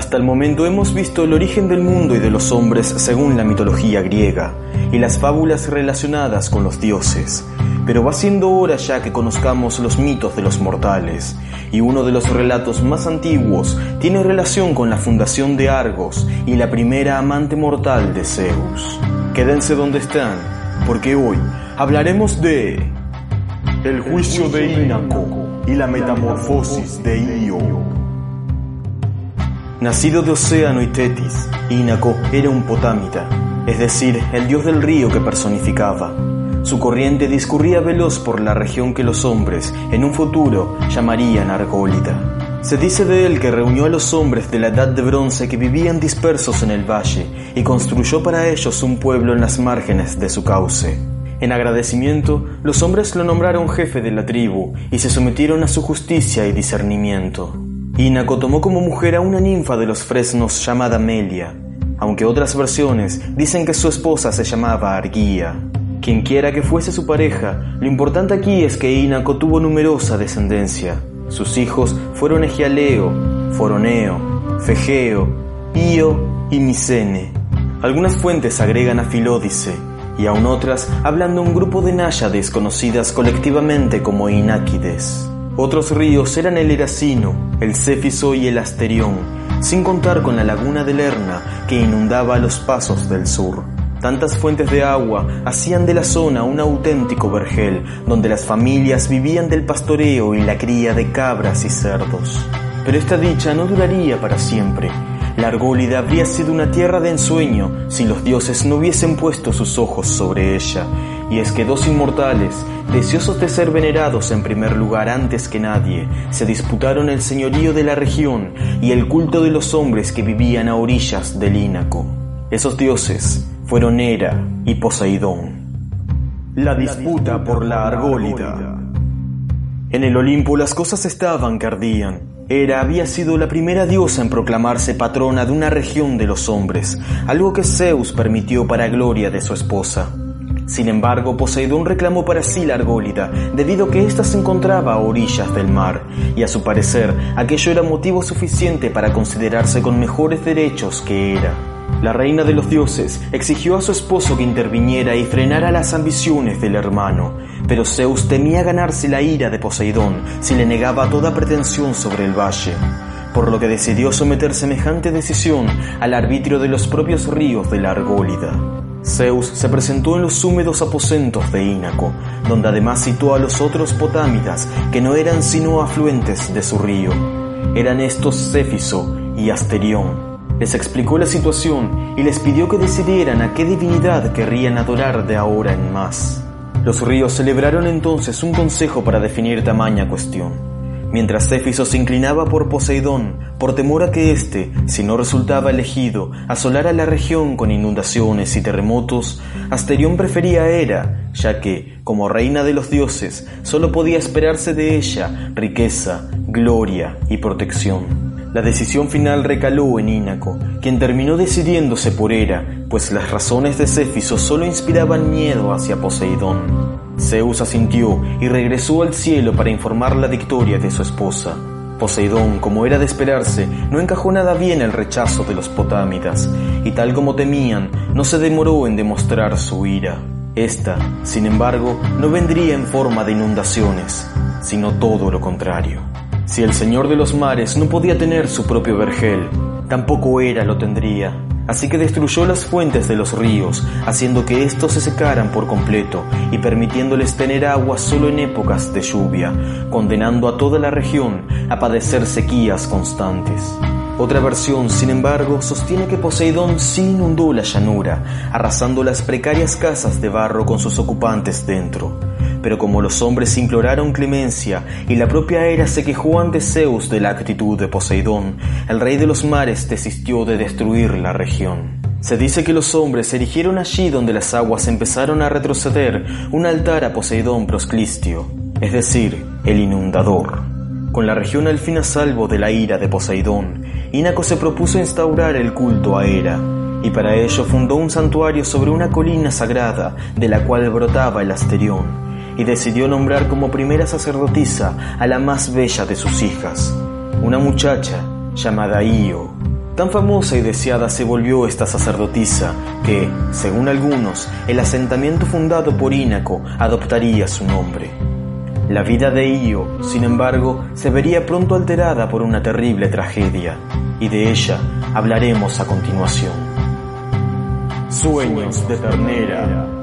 [0.00, 3.44] Hasta el momento hemos visto el origen del mundo y de los hombres según la
[3.44, 4.54] mitología griega
[4.90, 7.44] y las fábulas relacionadas con los dioses.
[7.84, 11.36] Pero va siendo hora ya que conozcamos los mitos de los mortales,
[11.70, 16.56] y uno de los relatos más antiguos tiene relación con la fundación de Argos y
[16.56, 18.98] la primera amante mortal de Zeus.
[19.34, 20.38] Quédense donde están,
[20.86, 21.36] porque hoy
[21.76, 22.90] hablaremos de
[23.84, 25.26] el juicio de Inaco
[25.66, 27.49] y la metamorfosis de Io.
[29.80, 33.26] Nacido de Océano y Tetis, Inaco era un potámita,
[33.66, 36.14] es decir, el dios del río que personificaba.
[36.64, 42.60] Su corriente discurría veloz por la región que los hombres, en un futuro, llamarían Argólida.
[42.60, 45.56] Se dice de él que reunió a los hombres de la edad de bronce que
[45.56, 50.28] vivían dispersos en el valle y construyó para ellos un pueblo en las márgenes de
[50.28, 50.98] su cauce.
[51.40, 55.80] En agradecimiento, los hombres lo nombraron jefe de la tribu y se sometieron a su
[55.80, 57.69] justicia y discernimiento.
[58.00, 61.54] Inaco tomó como mujer a una ninfa de los fresnos llamada Melia,
[61.98, 65.54] aunque otras versiones dicen que su esposa se llamaba Argía.
[66.00, 70.98] Quienquiera que fuese su pareja, lo importante aquí es que Inaco tuvo numerosa descendencia.
[71.28, 73.12] Sus hijos fueron Egialeo,
[73.52, 75.28] Foroneo, Fegeo,
[75.74, 77.34] Io y Micene.
[77.82, 79.74] Algunas fuentes agregan a Filódice,
[80.16, 85.30] y aún otras hablan de un grupo de náyades conocidas colectivamente como Ináquides.
[85.56, 89.16] Otros ríos eran el Eracino, el Céfiso y el Asterión,
[89.60, 93.64] sin contar con la laguna de Lerna que inundaba los pasos del sur.
[94.00, 99.50] Tantas fuentes de agua hacían de la zona un auténtico vergel, donde las familias vivían
[99.50, 102.46] del pastoreo y la cría de cabras y cerdos.
[102.84, 104.90] Pero esta dicha no duraría para siempre.
[105.36, 109.78] La Argólida habría sido una tierra de ensueño si los dioses no hubiesen puesto sus
[109.78, 110.86] ojos sobre ella,
[111.30, 112.54] y es que dos inmortales,
[112.92, 117.84] deseosos de ser venerados en primer lugar antes que nadie, se disputaron el señorío de
[117.84, 118.52] la región
[118.82, 122.04] y el culto de los hombres que vivían a orillas del Ínaco.
[122.50, 125.60] Esos dioses fueron Hera y Poseidón.
[126.56, 128.76] La disputa por la Argólida.
[129.90, 132.20] En el Olimpo las cosas estaban que ardían.
[132.52, 136.98] Hera había sido la primera diosa en proclamarse patrona de una región de los hombres,
[137.28, 140.10] algo que Zeus permitió para gloria de su esposa.
[140.66, 144.98] Sin embargo, Poseidón reclamó para sí la Argólida, debido a que ésta se encontraba a
[144.98, 146.02] orillas del mar,
[146.34, 151.79] y a su parecer aquello era motivo suficiente para considerarse con mejores derechos que era.
[152.02, 156.58] La reina de los dioses exigió a su esposo que interviniera y frenara las ambiciones
[156.58, 157.34] del hermano,
[157.68, 162.32] pero Zeus temía ganarse la ira de Poseidón si le negaba toda pretensión sobre el
[162.32, 162.72] valle,
[163.34, 165.66] por lo que decidió someter semejante decisión
[166.00, 168.58] al arbitrio de los propios ríos de la Argólida.
[169.04, 172.12] Zeus se presentó en los húmedos aposentos de Ínaco,
[172.48, 177.10] donde además citó a los otros potámidas que no eran sino afluentes de su río.
[177.74, 180.29] Eran estos Céfiso y Asterión.
[180.60, 185.34] Les explicó la situación y les pidió que decidieran a qué divinidad querrían adorar de
[185.36, 186.44] ahora en más.
[186.84, 190.52] Los ríos celebraron entonces un consejo para definir tamaña cuestión.
[191.12, 196.30] Mientras Céfiso se inclinaba por Poseidón, por temor a que éste, si no resultaba elegido,
[196.46, 202.64] asolara la región con inundaciones y terremotos, Asterión prefería a Hera, ya que, como reina
[202.64, 208.29] de los dioses, solo podía esperarse de ella riqueza, gloria y protección.
[208.52, 213.86] La decisión final recaló en Ínaco, quien terminó decidiéndose por Hera, pues las razones de
[213.86, 216.90] Céfiso solo inspiraban miedo hacia Poseidón.
[217.16, 221.54] Zeus asintió y regresó al cielo para informar la victoria de su esposa.
[222.00, 226.48] Poseidón, como era de esperarse, no encajó nada bien el rechazo de los potámidas,
[226.82, 230.18] y tal como temían, no se demoró en demostrar su ira.
[230.56, 234.28] Esta, sin embargo, no vendría en forma de inundaciones,
[234.60, 236.09] sino todo lo contrario.
[236.50, 239.48] Si el Señor de los mares no podía tener su propio vergel,
[239.88, 241.32] tampoco Hera lo tendría.
[241.68, 246.24] Así que destruyó las fuentes de los ríos, haciendo que éstos se secaran por completo
[246.50, 249.52] y permitiéndoles tener agua solo en épocas de lluvia,
[249.90, 253.72] condenando a toda la región a padecer sequías constantes.
[254.18, 260.20] Otra versión, sin embargo, sostiene que Poseidón sí inundó la llanura, arrasando las precarias casas
[260.20, 262.18] de barro con sus ocupantes dentro.
[262.62, 267.20] Pero como los hombres imploraron clemencia y la propia Hera se quejó ante Zeus de
[267.20, 268.58] la actitud de Poseidón,
[268.88, 272.00] el rey de los mares desistió de destruir la región.
[272.20, 277.04] Se dice que los hombres erigieron allí donde las aguas empezaron a retroceder un altar
[277.04, 278.46] a Poseidón Prosclistio,
[278.82, 280.60] es decir, el inundador.
[281.12, 284.98] Con la región al fin a salvo de la ira de Poseidón, Inaco se propuso
[284.98, 286.60] instaurar el culto a Hera,
[287.02, 291.50] y para ello fundó un santuario sobre una colina sagrada de la cual brotaba el
[291.50, 296.94] Asterión, y decidió nombrar como primera sacerdotisa a la más bella de sus hijas,
[297.42, 298.22] una muchacha
[298.54, 299.50] llamada Io.
[299.96, 302.72] Tan famosa y deseada se volvió esta sacerdotisa
[303.04, 308.10] que, según algunos, el asentamiento fundado por Inaco adoptaría su nombre.
[308.88, 313.76] La vida de Io, sin embargo, se vería pronto alterada por una terrible tragedia,
[314.18, 314.78] y de ella
[315.14, 316.52] hablaremos a continuación.
[318.08, 319.99] Sueños de ternera.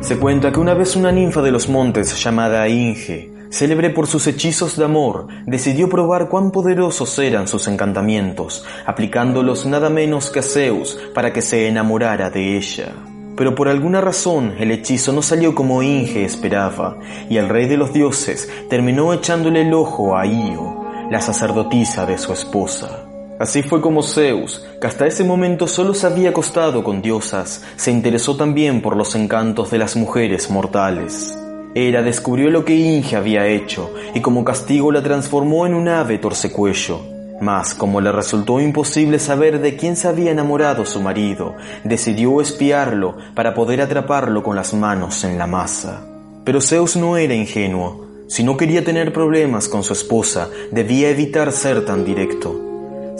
[0.00, 4.26] Se cuenta que una vez una ninfa de los montes llamada Inge, célebre por sus
[4.26, 10.42] hechizos de amor, decidió probar cuán poderosos eran sus encantamientos, aplicándolos nada menos que a
[10.42, 12.94] Zeus para que se enamorara de ella
[13.40, 16.98] pero por alguna razón el hechizo no salió como Inge esperaba,
[17.30, 22.18] y el rey de los dioses terminó echándole el ojo a Io, la sacerdotisa de
[22.18, 23.09] su esposa.
[23.40, 27.90] Así fue como Zeus, que hasta ese momento solo se había acostado con diosas, se
[27.90, 31.34] interesó también por los encantos de las mujeres mortales.
[31.74, 36.18] Hera descubrió lo que Inge había hecho y como castigo la transformó en un ave
[36.18, 37.00] torcecuello,
[37.40, 43.16] mas, como le resultó imposible saber de quién se había enamorado su marido, decidió espiarlo
[43.34, 46.06] para poder atraparlo con las manos en la masa.
[46.44, 48.04] Pero Zeus no era ingenuo.
[48.28, 52.66] Si no quería tener problemas con su esposa, debía evitar ser tan directo.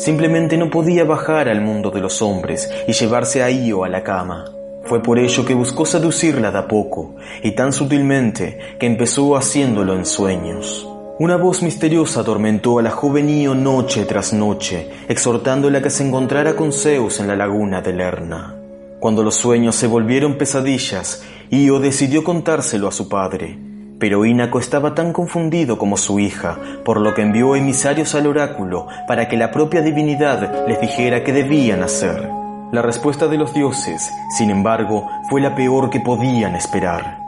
[0.01, 4.03] Simplemente no podía bajar al mundo de los hombres y llevarse a Io a la
[4.03, 4.47] cama.
[4.85, 9.95] Fue por ello que buscó seducirla de a poco, y tan sutilmente que empezó haciéndolo
[9.95, 10.89] en sueños.
[11.19, 16.07] Una voz misteriosa atormentó a la joven Io noche tras noche, exhortándola a que se
[16.07, 18.55] encontrara con Zeus en la laguna de Lerna.
[19.01, 23.59] Cuando los sueños se volvieron pesadillas, Io decidió contárselo a su padre,
[24.01, 28.89] pero Inaco estaba tan confundido como su hija, por lo que envió emisarios al oráculo
[29.07, 32.29] para que la propia divinidad les dijera qué debían hacer.
[32.73, 37.19] La respuesta de los dioses, sin embargo, fue la peor que podían esperar.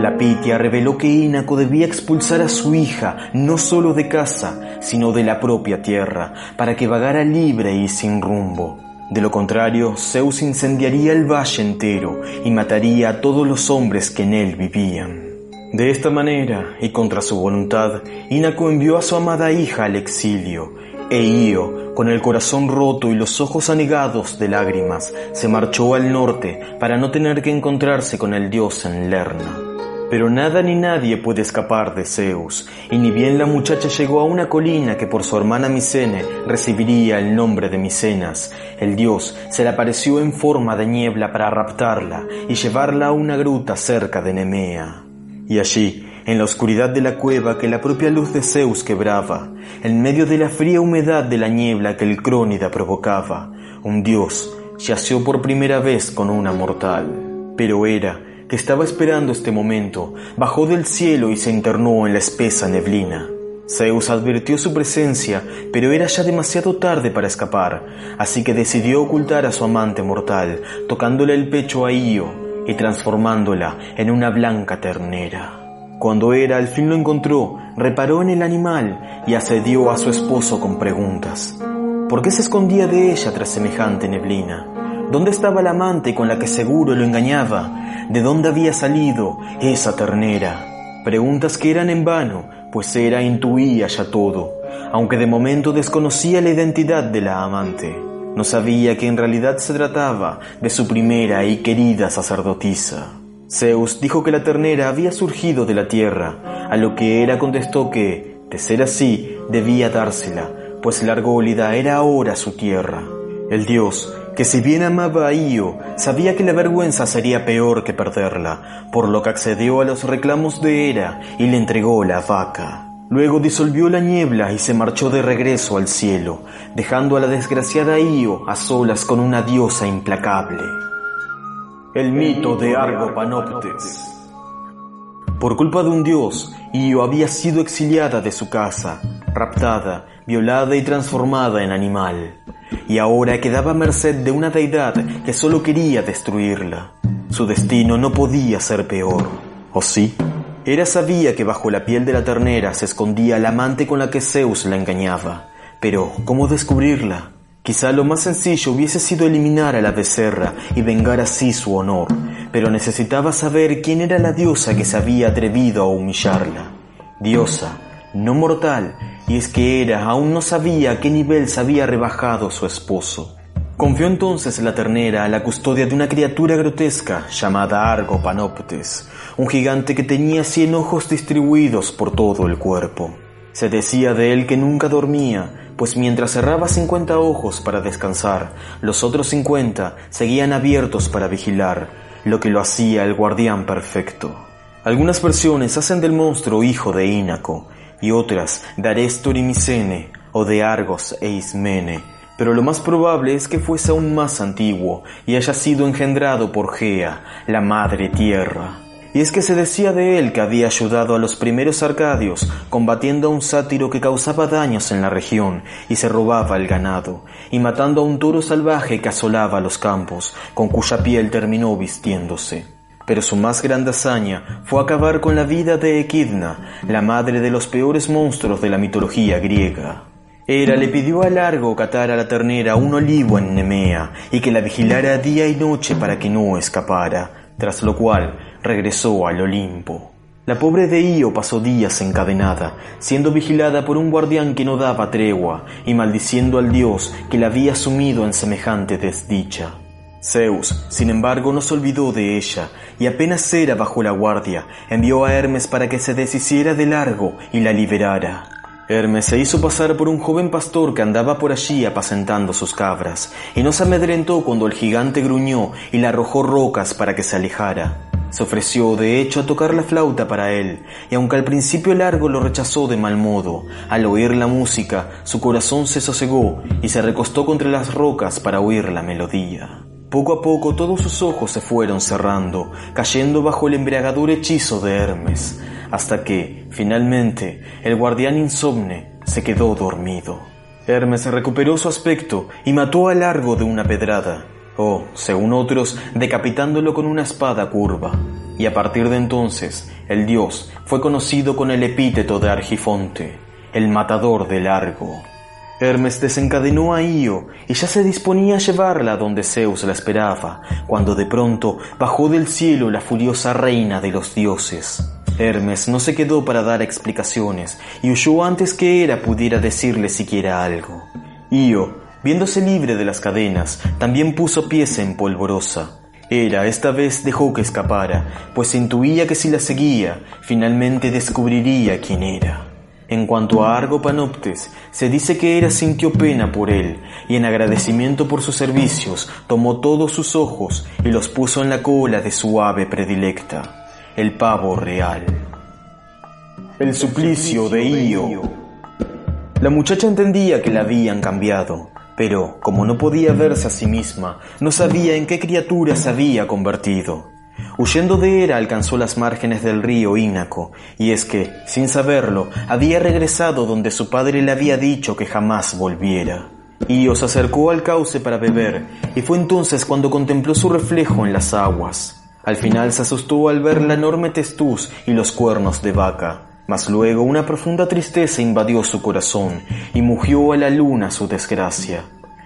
[0.00, 5.12] La Pitia reveló que Inaco debía expulsar a su hija no solo de casa, sino
[5.12, 8.78] de la propia tierra, para que vagara libre y sin rumbo.
[9.10, 14.24] De lo contrario, Zeus incendiaría el valle entero y mataría a todos los hombres que
[14.24, 15.25] en él vivían.
[15.72, 20.72] De esta manera, y contra su voluntad, Inaco envió a su amada hija al exilio,
[21.10, 26.12] e Io, con el corazón roto y los ojos anegados de lágrimas, se marchó al
[26.12, 29.58] norte para no tener que encontrarse con el dios en Lerna.
[30.08, 34.24] Pero nada ni nadie puede escapar de Zeus, y ni bien la muchacha llegó a
[34.24, 39.64] una colina que por su hermana Micene recibiría el nombre de Micenas, el dios se
[39.64, 44.32] le apareció en forma de niebla para raptarla y llevarla a una gruta cerca de
[44.32, 45.05] Nemea.
[45.48, 49.52] Y allí, en la oscuridad de la cueva que la propia luz de Zeus quebraba,
[49.84, 53.52] en medio de la fría humedad de la niebla que el crónida provocaba,
[53.84, 57.54] un dios yació por primera vez con una mortal.
[57.56, 62.18] Pero era que estaba esperando este momento, bajó del cielo y se internó en la
[62.18, 63.28] espesa neblina.
[63.68, 67.86] Zeus advirtió su presencia, pero era ya demasiado tarde para escapar,
[68.18, 73.76] así que decidió ocultar a su amante mortal, tocándole el pecho a Io y transformándola
[73.96, 75.66] en una blanca ternera.
[75.98, 80.60] Cuando Hera al fin lo encontró, reparó en el animal y asedió a su esposo
[80.60, 81.58] con preguntas.
[82.08, 84.66] ¿Por qué se escondía de ella tras semejante neblina?
[85.10, 88.06] ¿Dónde estaba la amante con la que seguro lo engañaba?
[88.10, 91.02] ¿De dónde había salido esa ternera?
[91.04, 94.52] Preguntas que eran en vano, pues era intuía ya todo,
[94.92, 97.96] aunque de momento desconocía la identidad de la amante.
[98.36, 103.14] No sabía que en realidad se trataba de su primera y querida sacerdotisa.
[103.50, 107.90] Zeus dijo que la ternera había surgido de la tierra, a lo que Hera contestó
[107.90, 110.50] que, de ser así, debía dársela,
[110.82, 113.02] pues la Argólida era ahora su tierra.
[113.50, 117.94] El dios que si bien amaba a Io, sabía que la vergüenza sería peor que
[117.94, 122.95] perderla, por lo que accedió a los reclamos de Hera y le entregó la vaca.
[123.08, 126.40] Luego disolvió la niebla y se marchó de regreso al cielo,
[126.74, 130.62] dejando a la desgraciada Io a solas con una diosa implacable.
[131.94, 134.12] El mito de Argo Panoptes.
[135.38, 139.00] Por culpa de un dios, Io había sido exiliada de su casa,
[139.32, 142.42] raptada, violada y transformada en animal,
[142.88, 144.94] y ahora quedaba a merced de una deidad
[145.24, 146.94] que solo quería destruirla.
[147.30, 149.28] Su destino no podía ser peor,
[149.72, 150.16] ¿o sí?
[150.68, 154.10] Era sabía que bajo la piel de la ternera se escondía la amante con la
[154.10, 157.30] que Zeus la engañaba, pero ¿cómo descubrirla?
[157.62, 162.08] Quizá lo más sencillo hubiese sido eliminar a la becerra y vengar así su honor,
[162.50, 166.72] pero necesitaba saber quién era la diosa que se había atrevido a humillarla.
[167.20, 167.78] Diosa,
[168.12, 168.96] no mortal,
[169.28, 173.35] y es que era aún no sabía a qué nivel se había rebajado su esposo.
[173.76, 179.06] Confió entonces la ternera a la custodia de una criatura grotesca llamada Argo Panoptes,
[179.36, 183.14] un gigante que tenía cien ojos distribuidos por todo el cuerpo.
[183.52, 189.04] Se decía de él que nunca dormía, pues mientras cerraba cincuenta ojos para descansar, los
[189.04, 191.90] otros cincuenta seguían abiertos para vigilar,
[192.24, 194.34] lo que lo hacía el guardián perfecto.
[194.84, 197.68] Algunas versiones hacen del monstruo hijo de Ínaco,
[198.00, 203.34] y otras de Arestor y Micene, o de Argos e Ismene, pero lo más probable
[203.34, 208.78] es que fuese aún más antiguo y haya sido engendrado por Gea, la madre tierra.
[209.14, 213.28] Y es que se decía de él que había ayudado a los primeros arcadios combatiendo
[213.28, 217.58] a un sátiro que causaba daños en la región y se robaba el ganado, y
[217.58, 222.66] matando a un toro salvaje que asolaba los campos, con cuya piel terminó vistiéndose.
[223.06, 227.50] Pero su más grande hazaña fue acabar con la vida de Equidna, la madre de
[227.50, 230.02] los peores monstruos de la mitología griega.
[230.48, 234.52] Hera le pidió a Largo catar a la ternera un olivo en Nemea y que
[234.52, 240.12] la vigilara día y noche para que no escapara, tras lo cual regresó al Olimpo.
[240.44, 245.10] La pobre de Io pasó días encadenada, siendo vigilada por un guardián que no daba
[245.10, 249.74] tregua y maldiciendo al dios que la había sumido en semejante desdicha.
[250.22, 252.68] Zeus, sin embargo, no se olvidó de ella,
[253.00, 257.36] y apenas era bajo la guardia, envió a Hermes para que se deshiciera de largo
[257.52, 258.55] y la liberara.
[258.88, 263.32] Hermes se hizo pasar por un joven pastor que andaba por allí apacentando sus cabras,
[263.56, 267.34] y no se amedrentó cuando el gigante gruñó y le arrojó rocas para que se
[267.34, 268.08] alejara.
[268.30, 272.28] Se ofreció, de hecho, a tocar la flauta para él, y aunque al principio largo
[272.28, 277.02] lo rechazó de mal modo, al oír la música, su corazón se sosegó y se
[277.02, 279.84] recostó contra las rocas para oír la melodía.
[280.10, 284.94] Poco a poco todos sus ojos se fueron cerrando, cayendo bajo el embriagador hechizo de
[284.94, 285.58] Hermes,
[285.90, 290.40] hasta que, finalmente, el guardián insomne se quedó dormido.
[290.86, 296.94] Hermes recuperó su aspecto y mató a Largo de una pedrada, o, según otros, decapitándolo
[296.94, 298.12] con una espada curva.
[298.58, 303.38] Y a partir de entonces, el dios fue conocido con el epíteto de Argifonte,
[303.72, 305.22] el matador de Largo.
[305.78, 311.14] Hermes desencadenó a Io y ya se disponía a llevarla donde Zeus la esperaba, cuando
[311.14, 315.15] de pronto bajó del cielo la furiosa reina de los dioses.
[315.38, 320.64] Hermes no se quedó para dar explicaciones y huyó antes que Hera pudiera decirle siquiera
[320.64, 321.04] algo.
[321.50, 326.00] Io, viéndose libre de las cadenas, también puso pies en polvorosa.
[326.30, 332.22] Hera esta vez dejó que escapara, pues intuía que si la seguía, finalmente descubriría quién
[332.22, 332.72] era.
[333.08, 337.44] En cuanto a Argo Panoptes, se dice que Hera sintió pena por él, y en
[337.44, 342.32] agradecimiento por sus servicios, tomó todos sus ojos y los puso en la cola de
[342.32, 343.85] su ave predilecta,
[344.16, 345.26] el pavo real.
[346.78, 348.40] El suplicio de Io.
[349.60, 354.40] La muchacha entendía que la habían cambiado, pero como no podía verse a sí misma,
[354.58, 357.26] no sabía en qué criatura se había convertido.
[357.76, 362.98] Huyendo de Hera alcanzó las márgenes del río Ínaco, y es que, sin saberlo, había
[362.98, 366.48] regresado donde su padre le había dicho que jamás volviera.
[366.88, 371.34] Io se acercó al cauce para beber, y fue entonces cuando contempló su reflejo en
[371.34, 372.15] las aguas.
[372.46, 376.88] Al final se asustó al ver la enorme testuz y los cuernos de vaca, mas
[376.88, 379.62] luego una profunda tristeza invadió su corazón
[379.94, 382.04] y mugió a la luna su desgracia.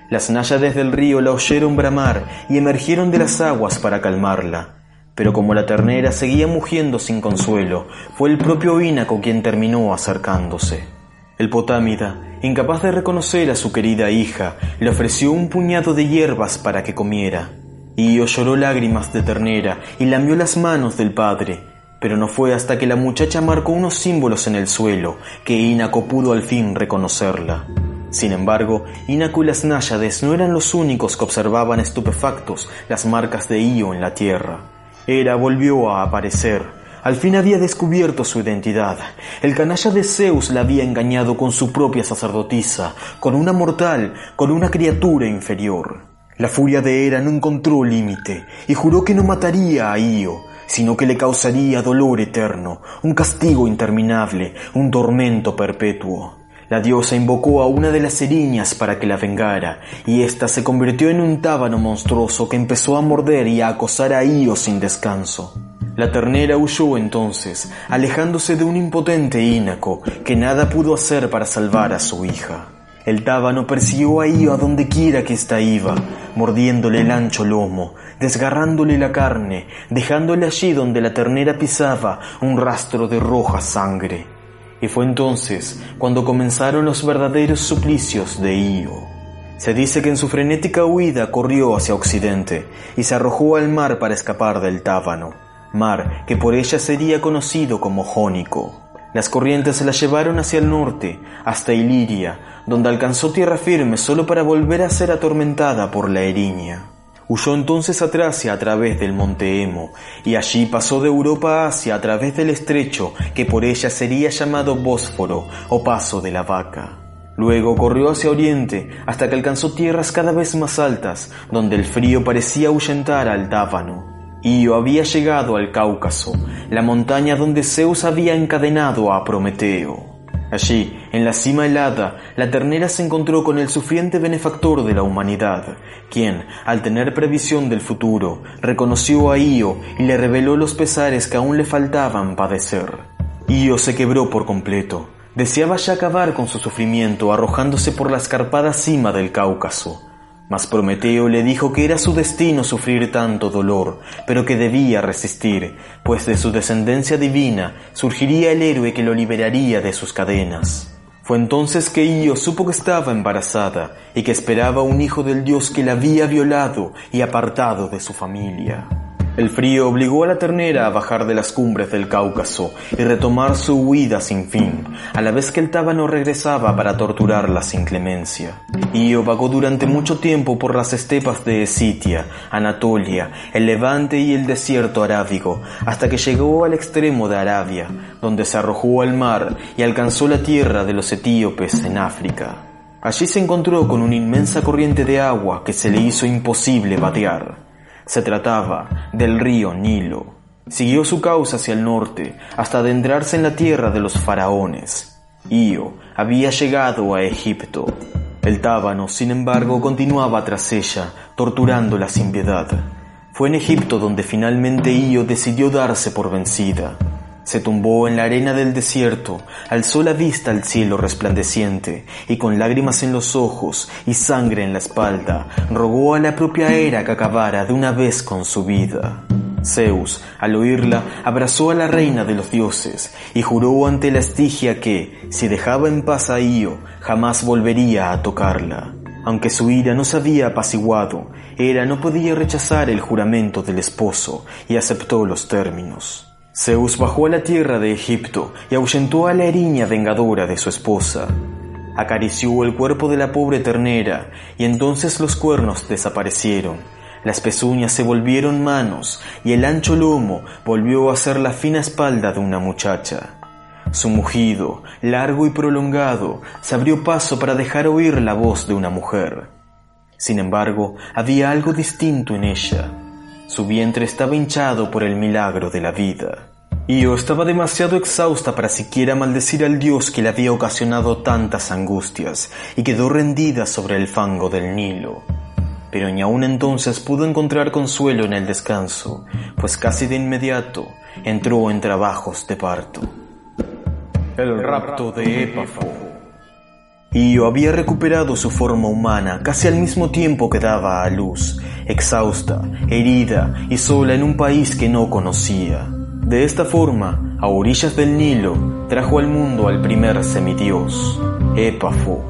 [0.09, 4.77] Las náyades del río la oyeron bramar y emergieron de las aguas para calmarla.
[5.15, 10.83] Pero como la ternera seguía mugiendo sin consuelo, fue el propio Ínaco quien terminó acercándose.
[11.37, 16.57] El potámida, incapaz de reconocer a su querida hija, le ofreció un puñado de hierbas
[16.57, 17.51] para que comiera.
[17.97, 21.61] Io lloró lágrimas de ternera y lamió las manos del padre,
[22.01, 26.07] pero no fue hasta que la muchacha marcó unos símbolos en el suelo que Ínaco
[26.07, 27.67] pudo al fin reconocerla.
[28.11, 33.49] Sin embargo, Ínaco y las náyades no eran los únicos que observaban estupefactos las marcas
[33.49, 34.61] de Io en la tierra.
[35.07, 36.65] Hera volvió a aparecer.
[37.03, 38.99] Al fin había descubierto su identidad.
[39.43, 44.51] El canalla de Zeus la había engañado con su propia sacerdotisa, con una mortal, con
[44.51, 46.10] una criatura inferior.
[46.41, 50.97] La furia de Hera no encontró límite y juró que no mataría a Io, sino
[50.97, 56.39] que le causaría dolor eterno, un castigo interminable, un tormento perpetuo.
[56.71, 60.65] La diosa invocó a una de las eriñas para que la vengara, y ésta se
[60.65, 64.81] convirtió en un tábano monstruoso que empezó a morder y a acosar a Io sin
[64.81, 65.53] descanso.
[65.97, 71.93] La ternera huyó entonces, alejándose de un impotente ínaco que nada pudo hacer para salvar
[71.93, 72.80] a su hija.
[73.07, 75.95] El tábano persiguió a Io a donde quiera que ésta iba,
[76.37, 83.09] mordiéndole el ancho lomo, desgarrándole la carne, dejándole allí donde la ternera pisaba un rastro
[83.09, 84.27] de roja sangre.
[84.83, 88.93] Y fue entonces cuando comenzaron los verdaderos suplicios de Io.
[89.57, 92.67] Se dice que en su frenética huida corrió hacia occidente
[92.99, 95.35] y se arrojó al mar para escapar del tábano,
[95.73, 98.90] mar que por ella sería conocido como Jónico.
[99.13, 104.43] Las corrientes la llevaron hacia el norte, hasta Iliria, donde alcanzó tierra firme solo para
[104.43, 106.87] volver a ser atormentada por la eriña.
[107.27, 109.93] Huyó entonces a Tracia a través del monte Emo,
[110.25, 114.31] y allí pasó de Europa a Asia a través del estrecho que por ella sería
[114.31, 116.99] llamado Bósforo o Paso de la Vaca.
[117.37, 122.23] Luego corrió hacia oriente hasta que alcanzó tierras cada vez más altas, donde el frío
[122.23, 124.20] parecía ahuyentar al Dábano.
[124.43, 126.33] Io había llegado al Cáucaso,
[126.71, 130.11] la montaña donde Zeus había encadenado a Prometeo.
[130.51, 135.03] Allí, en la cima helada, la ternera se encontró con el sufriente benefactor de la
[135.03, 135.77] humanidad,
[136.11, 141.37] quien, al tener previsión del futuro, reconoció a Io y le reveló los pesares que
[141.37, 142.99] aún le faltaban padecer.
[143.47, 145.11] Io se quebró por completo.
[145.35, 150.10] Deseaba ya acabar con su sufrimiento arrojándose por la escarpada cima del Cáucaso.
[150.51, 155.77] Mas Prometeo le dijo que era su destino sufrir tanto dolor, pero que debía resistir,
[156.03, 160.93] pues de su descendencia divina surgiría el héroe que lo liberaría de sus cadenas.
[161.23, 165.71] Fue entonces que Io supo que estaba embarazada y que esperaba un hijo del dios
[165.71, 169.10] que la había violado y apartado de su familia.
[169.41, 173.57] El frío obligó a la ternera a bajar de las cumbres del Cáucaso y retomar
[173.57, 178.61] su huida sin fin, a la vez que el tábano regresaba para torturarla sin clemencia.
[178.93, 184.47] Io vagó durante mucho tiempo por las estepas de Esitia, Anatolia, el Levante y el
[184.47, 187.89] desierto arábigo, hasta que llegó al extremo de Arabia,
[188.21, 192.57] donde se arrojó al mar y alcanzó la tierra de los etíopes en África.
[193.01, 197.70] Allí se encontró con una inmensa corriente de agua que se le hizo imposible vadear.
[198.11, 200.27] Se trataba del río Nilo.
[200.67, 205.23] Siguió su causa hacia el norte hasta adentrarse en la tierra de los faraones.
[205.49, 207.87] Io había llegado a Egipto.
[208.43, 212.67] El tábano, sin embargo, continuaba tras ella, torturándola sin piedad.
[213.33, 216.97] Fue en Egipto donde finalmente Io decidió darse por vencida.
[217.51, 222.61] Se tumbó en la arena del desierto, alzó la vista al cielo resplandeciente y con
[222.61, 227.11] lágrimas en los ojos y sangre en la espalda, rogó a la propia era que
[227.11, 229.25] acabara de una vez con su vida.
[229.65, 234.81] Zeus, al oírla, abrazó a la reina de los dioses y juró ante la Estigia
[234.81, 238.95] que, si dejaba en paz a Io, jamás volvería a tocarla.
[239.25, 244.47] Aunque su ira no se había apaciguado, Hera no podía rechazar el juramento del esposo
[244.69, 246.30] y aceptó los términos.
[246.53, 250.69] Zeus bajó a la tierra de Egipto y ahuyentó a la eriña vengadora de su
[250.69, 251.29] esposa.
[251.97, 256.79] Acarició el cuerpo de la pobre ternera y entonces los cuernos desaparecieron.
[257.23, 262.33] Las pezuñas se volvieron manos y el ancho lomo volvió a ser la fina espalda
[262.33, 263.39] de una muchacha.
[263.93, 268.89] Su mugido, largo y prolongado, se abrió paso para dejar oír la voz de una
[268.89, 269.49] mujer.
[270.17, 272.91] Sin embargo, había algo distinto en ella.
[273.51, 276.51] Su vientre estaba hinchado por el milagro de la vida.
[276.87, 282.53] Io estaba demasiado exhausta para siquiera maldecir al dios que le había ocasionado tantas angustias
[282.77, 285.25] y quedó rendida sobre el fango del Nilo.
[285.91, 289.25] Pero ni aún entonces pudo encontrar consuelo en el descanso,
[289.57, 290.87] pues casi de inmediato
[291.25, 293.01] entró en trabajos de parto.
[294.37, 296.00] El rapto de Épafo.
[297.13, 302.63] Io había recuperado su forma humana casi al mismo tiempo que daba a luz, exhausta,
[302.89, 305.89] herida y sola en un país que no conocía.
[305.91, 311.21] De esta forma, a orillas del Nilo, trajo al mundo al primer semidios,
[311.57, 312.23] Épafo.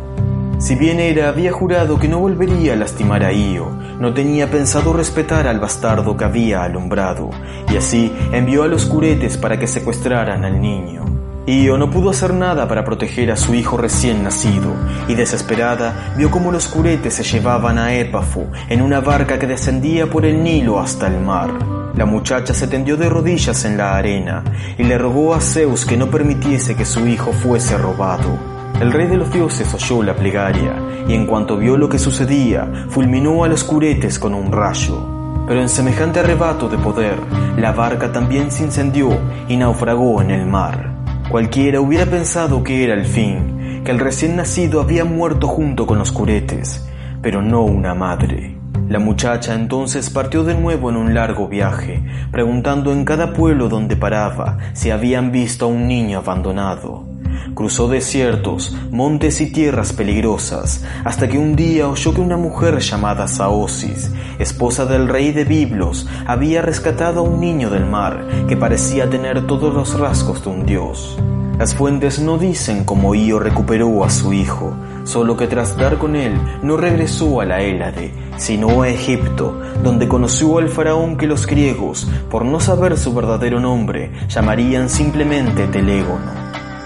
[0.56, 4.94] Si bien Hera había jurado que no volvería a lastimar a Io, no tenía pensado
[4.94, 7.28] respetar al bastardo que había alumbrado,
[7.70, 11.19] y así envió a los curetes para que secuestraran al niño.
[11.50, 14.72] Io no pudo hacer nada para proteger a su hijo recién nacido,
[15.08, 20.06] y desesperada vio cómo los curetes se llevaban a Épafo en una barca que descendía
[20.06, 21.50] por el Nilo hasta el mar.
[21.96, 24.44] La muchacha se tendió de rodillas en la arena
[24.78, 28.38] y le rogó a Zeus que no permitiese que su hijo fuese robado.
[28.80, 30.76] El rey de los dioses oyó la plegaria
[31.08, 35.44] y en cuanto vio lo que sucedía, fulminó a los curetes con un rayo.
[35.48, 37.18] Pero en semejante arrebato de poder,
[37.56, 39.10] la barca también se incendió
[39.48, 40.89] y naufragó en el mar.
[41.30, 45.96] Cualquiera hubiera pensado que era el fin, que el recién nacido había muerto junto con
[45.96, 46.84] los curetes,
[47.22, 48.56] pero no una madre.
[48.88, 53.94] La muchacha entonces partió de nuevo en un largo viaje, preguntando en cada pueblo donde
[53.94, 57.09] paraba si habían visto a un niño abandonado.
[57.54, 63.28] Cruzó desiertos, montes y tierras peligrosas, hasta que un día oyó que una mujer llamada
[63.28, 69.10] Saosis, esposa del rey de Biblos, había rescatado a un niño del mar que parecía
[69.10, 71.18] tener todos los rasgos de un dios.
[71.60, 74.72] Las fuentes no dicen cómo Io recuperó a su hijo,
[75.04, 76.32] solo que tras dar con él
[76.62, 82.08] no regresó a la Hélade, sino a Egipto, donde conoció al faraón que los griegos,
[82.30, 86.32] por no saber su verdadero nombre, llamarían simplemente Telégono.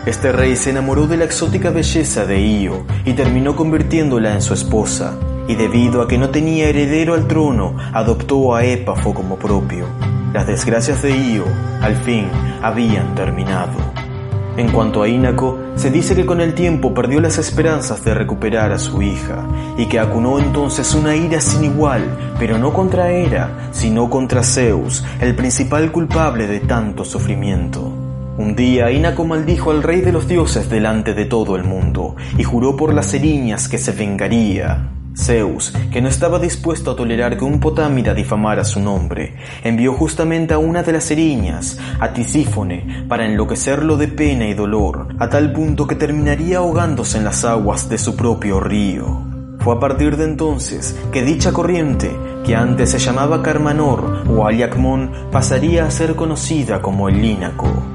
[0.07, 4.53] Este rey se enamoró de la exótica belleza de Io y terminó convirtiéndola en su
[4.53, 5.15] esposa,
[5.49, 9.87] y debido a que no tenía heredero al trono, adoptó a Épafo como propio.
[10.35, 11.45] Las desgracias de Io,
[11.81, 12.29] al fin,
[12.61, 13.79] habían terminado.
[14.59, 18.73] En cuanto a Ínaco, se dice que con el tiempo perdió las esperanzas de recuperar
[18.73, 23.71] a su hija, y que acunó entonces una ira sin igual, pero no contra Hera,
[23.73, 28.04] sino contra Zeus, el principal culpable de tanto sufrimiento.
[28.37, 32.43] Un día Inaco maldijo al rey de los dioses delante de todo el mundo y
[32.43, 34.91] juró por las eriñas que se vengaría.
[35.17, 40.53] Zeus, que no estaba dispuesto a tolerar que un potámida difamara su nombre, envió justamente
[40.53, 45.53] a una de las eriñas, a Tisífone, para enloquecerlo de pena y dolor, a tal
[45.53, 49.23] punto que terminaría ahogándose en las aguas de su propio río.
[49.61, 52.11] Fue a partir de entonces que dicha corriente,
[52.45, 57.94] que antes se llamaba Carmanor o Aliacmón, pasaría a ser conocida como el Línaco.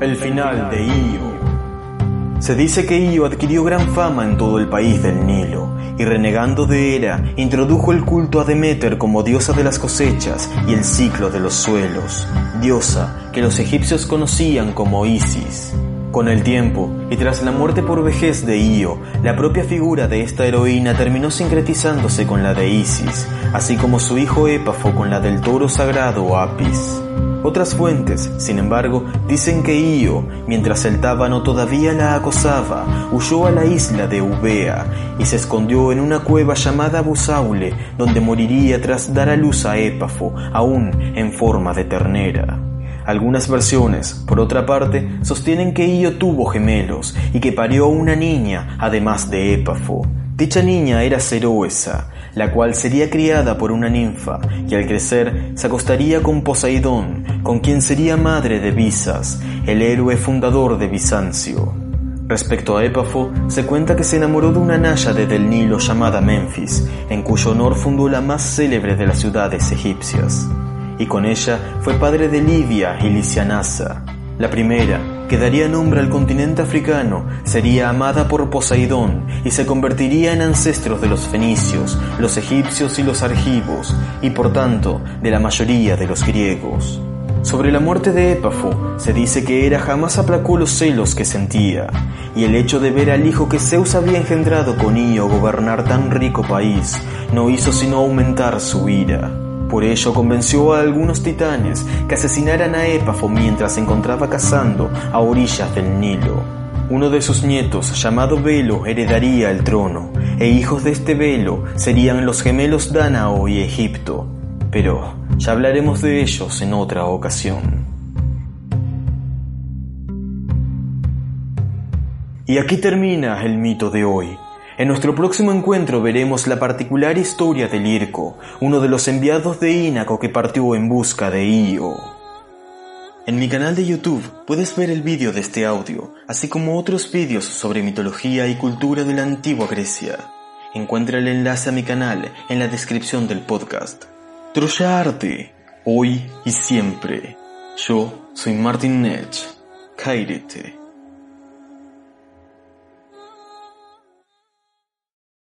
[0.00, 2.40] El final de Io.
[2.40, 6.64] Se dice que Io adquirió gran fama en todo el país del Nilo y renegando
[6.64, 11.28] de Hera introdujo el culto a Demeter como diosa de las cosechas y el ciclo
[11.28, 12.26] de los suelos,
[12.62, 15.74] diosa que los egipcios conocían como Isis.
[16.12, 20.22] Con el tiempo, y tras la muerte por vejez de Io, la propia figura de
[20.22, 25.20] esta heroína terminó sincretizándose con la de Isis, así como su hijo Épafo con la
[25.20, 27.02] del toro sagrado Apis.
[27.42, 33.50] Otras fuentes, sin embargo, dicen que Io, mientras el tábano todavía la acosaba, huyó a
[33.50, 34.86] la isla de Eubea
[35.18, 39.78] y se escondió en una cueva llamada Busaule, donde moriría tras dar a luz a
[39.78, 42.58] Épafo, aún en forma de ternera.
[43.06, 48.76] Algunas versiones, por otra parte, sostienen que Io tuvo gemelos y que parió una niña,
[48.78, 50.06] además de Épafo.
[50.36, 55.66] Dicha niña era Ceroesa, la cual sería criada por una ninfa y al crecer se
[55.66, 61.74] acostaría con Poseidón, con quien sería madre de Visas, el héroe fundador de Bizancio.
[62.30, 66.86] Respecto a Épafo, se cuenta que se enamoró de una náyade del Nilo llamada Memphis,
[67.08, 70.48] en cuyo honor fundó la más célebre de las ciudades egipcias.
[70.98, 74.04] Y con ella fue padre de Livia y Lisianasa.
[74.38, 80.32] La primera, que daría nombre al continente africano, sería amada por Poseidón y se convertiría
[80.32, 85.40] en ancestros de los fenicios, los egipcios y los argivos, y por tanto de la
[85.40, 87.00] mayoría de los griegos.
[87.42, 91.88] Sobre la muerte de Épafo se dice que Hera jamás aplacó los celos que sentía,
[92.36, 96.10] y el hecho de ver al hijo que Zeus había engendrado con Io gobernar tan
[96.10, 97.00] rico país
[97.32, 99.30] no hizo sino aumentar su ira.
[99.70, 105.20] Por ello convenció a algunos titanes que asesinaran a Épafo mientras se encontraba cazando a
[105.20, 106.42] orillas del Nilo.
[106.90, 112.26] Uno de sus nietos, llamado Velo, heredaría el trono, e hijos de este Velo serían
[112.26, 114.26] los gemelos Danao y Egipto.
[114.70, 117.86] Pero ya hablaremos de ellos en otra ocasión.
[122.46, 124.36] Y aquí termina el mito de hoy.
[124.78, 129.72] En nuestro próximo encuentro veremos la particular historia de Lirco, uno de los enviados de
[129.72, 131.96] Ínaco que partió en busca de Io.
[133.26, 137.12] En mi canal de YouTube puedes ver el vídeo de este audio, así como otros
[137.12, 140.16] vídeos sobre mitología y cultura de la antigua Grecia.
[140.74, 144.06] Encuentra el enlace a mi canal en la descripción del podcast.
[144.52, 147.36] Troya Arte, hoy y siempre.
[147.76, 149.46] Yo soy Martin Nech.
[149.96, 150.79] Kairete.